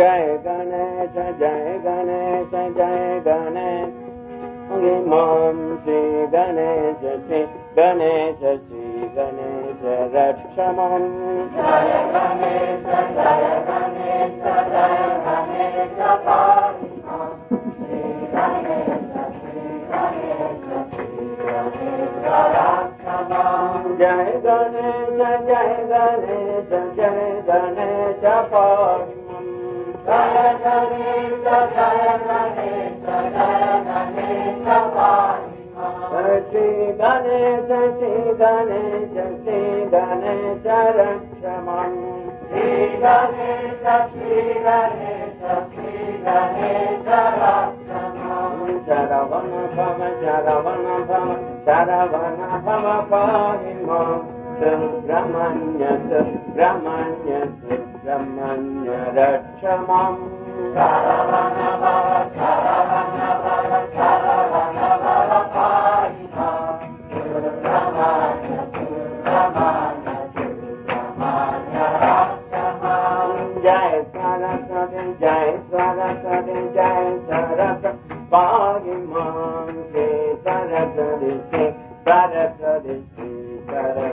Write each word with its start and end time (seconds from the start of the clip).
जय 0.00 0.36
गणेश 0.44 1.16
जय 1.38 1.78
गणेश 1.84 2.54
जय 2.76 3.18
गणेश 3.26 3.59
श्री 4.80 4.90
मान 5.04 5.56
श्री 5.84 6.26
श्री 6.26 7.40
गणेश 7.78 8.38
श्री 8.38 9.08
गणेश 9.16 9.82
जय 9.82 10.78
गणेश 12.06 12.80
रक्षम 22.54 23.28
जय 23.98 24.40
गणेश 24.44 25.20
जय 25.46 25.76
गणेश 25.90 26.72
जय 26.96 27.38
गणेश 27.48 28.20
श्री 36.49 36.69
गणेश 36.99 37.67
श्री 37.97 38.33
गणेश 38.39 39.11
श्री 39.41 39.59
गणेश 39.91 40.65
रक्षमम् 40.97 41.97
श्री 42.51 42.87
गणेश 43.03 43.83
श्री 44.13 44.53
गणेश 44.65 45.43
श्री 45.73 46.15
गणेश 46.25 47.09
रक्ष 47.41 47.91
मां 48.15 48.77
शरवण 48.87 49.51
भव 49.75 50.01
शरवण 50.23 50.87
भव 51.11 51.29
शरवण 51.67 52.41
भव 52.65 52.87
पाहि 53.11 53.73
मां 53.85 54.17
सुब्रह्मण्य 54.59 55.97
सुब्रह्मण्य 56.09 57.43
सुब्रह्मण्य 57.69 58.97
रक्ष 59.19 59.65
माम् 59.89 60.23
शरवण 60.75 61.55
भव 61.81 62.09
शरवण 62.37 63.13
भव 63.13 63.25
शरवण 63.25 63.28
जय 75.20 75.52
शर 75.70 75.98
जय 76.74 77.18
सरस 77.26 77.84
पारि 78.32 78.94
मे 79.12 80.06
शरस 80.44 80.96
दिशे 81.22 81.70
शरत 82.06 82.62
दिशे 82.86 83.30
sir 83.60 84.09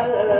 la 0.00 0.24
la 0.24 0.34
la. 0.34 0.39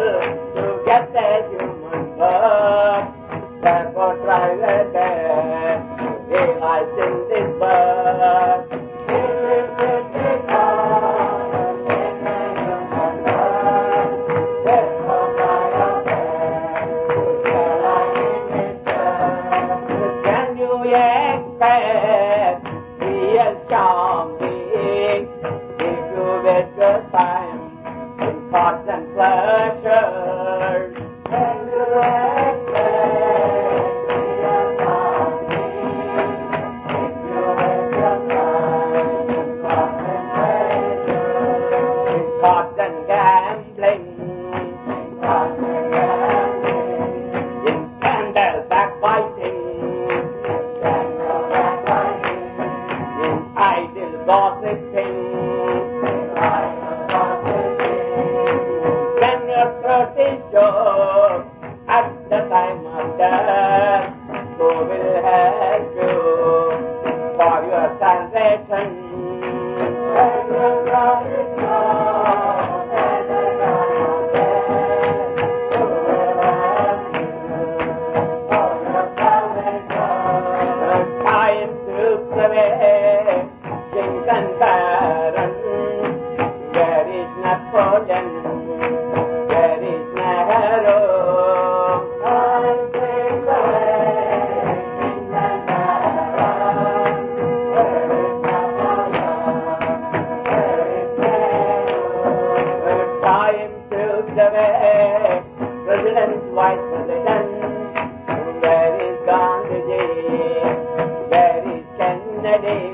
Thank 70.51 71.31
you. 71.31 71.40
Gözülen 105.87 106.31
white 106.55 106.83
gözülen 106.91 107.47
Where 108.63 109.11
is 109.11 109.27
Gandhi? 109.27 110.01
Where 111.31 111.63
is 111.65 111.85
Kennedy? 111.99 112.90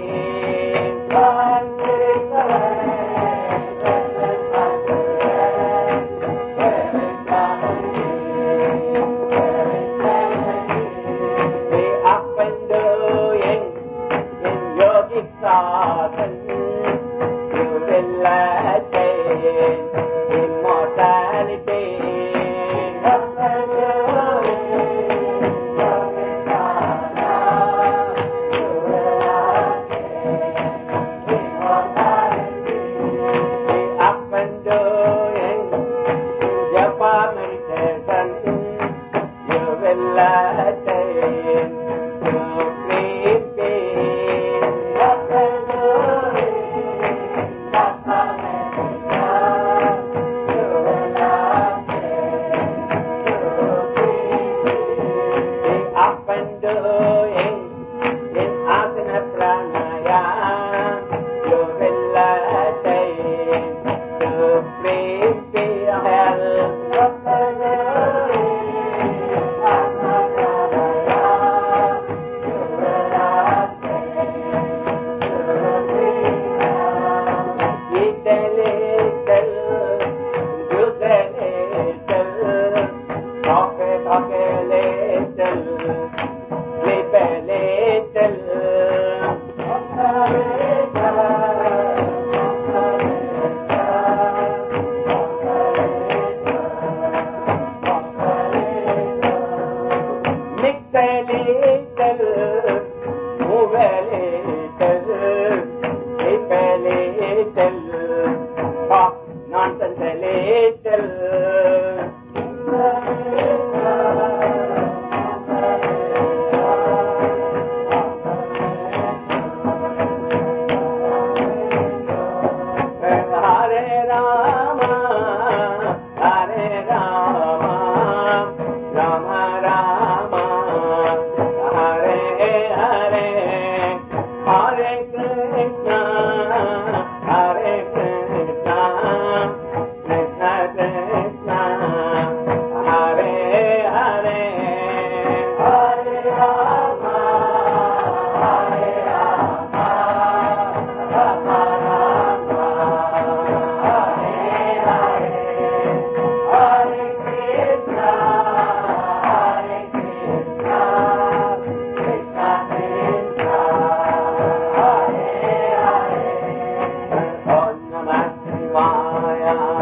Jaya 169.37 169.76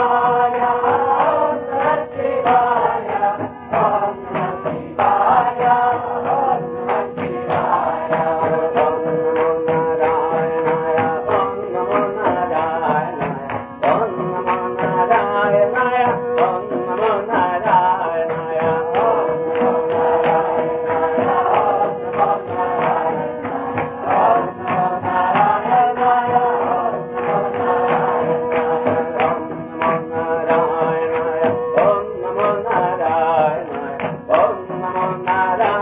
Hare 0.00 0.89
Shivananda 35.50 35.79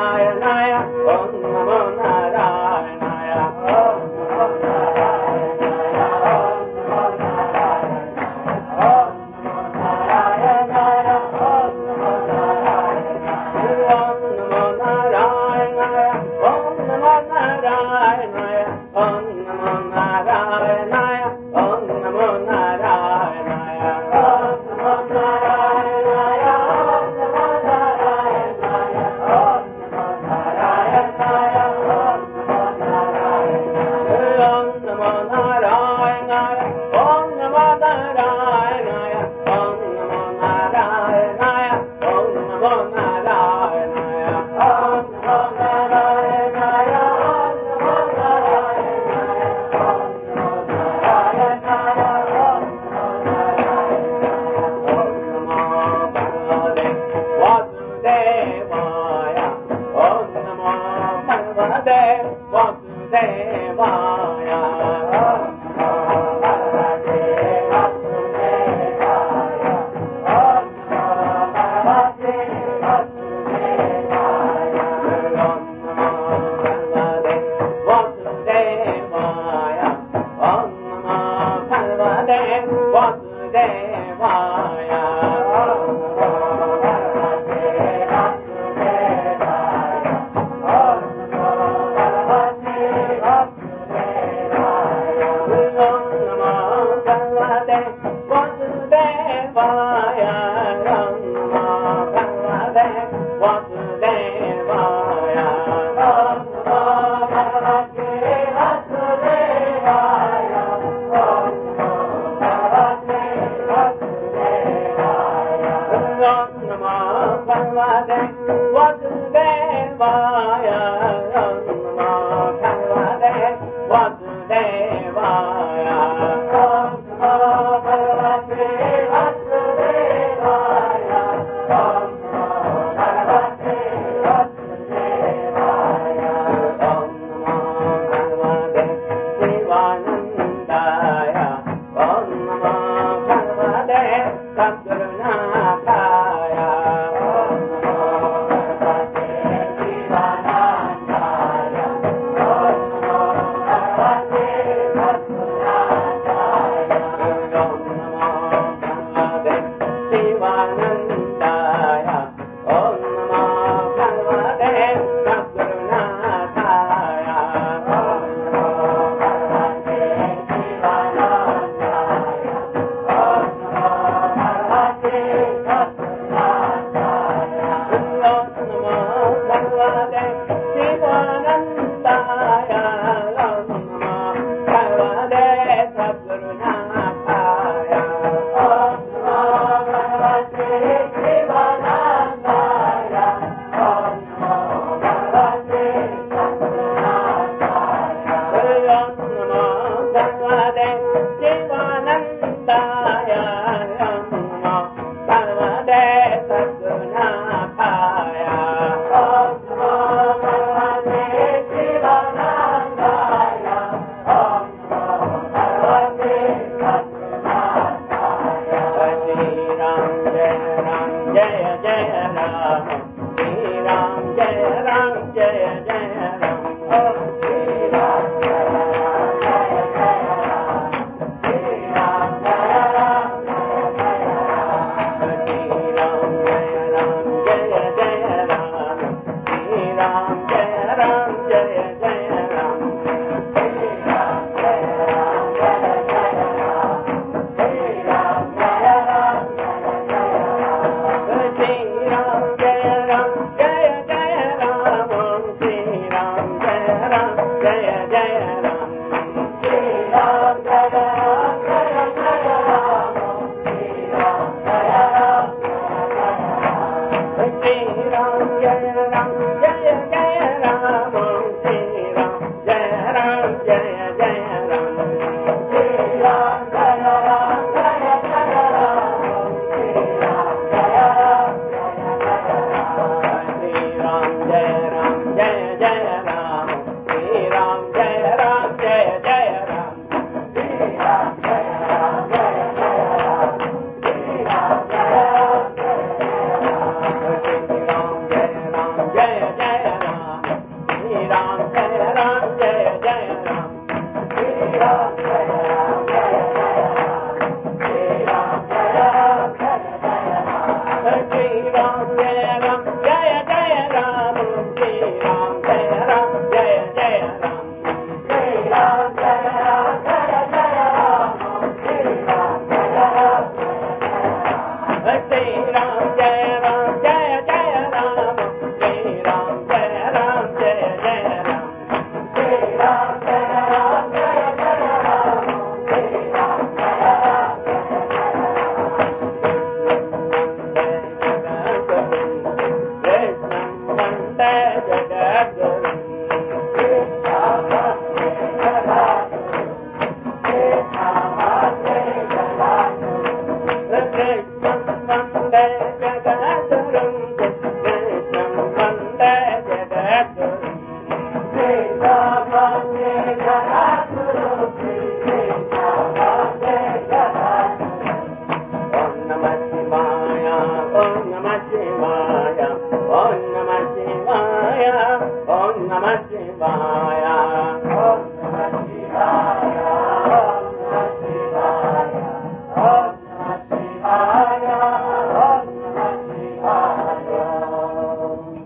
Amen. 318.79 319.17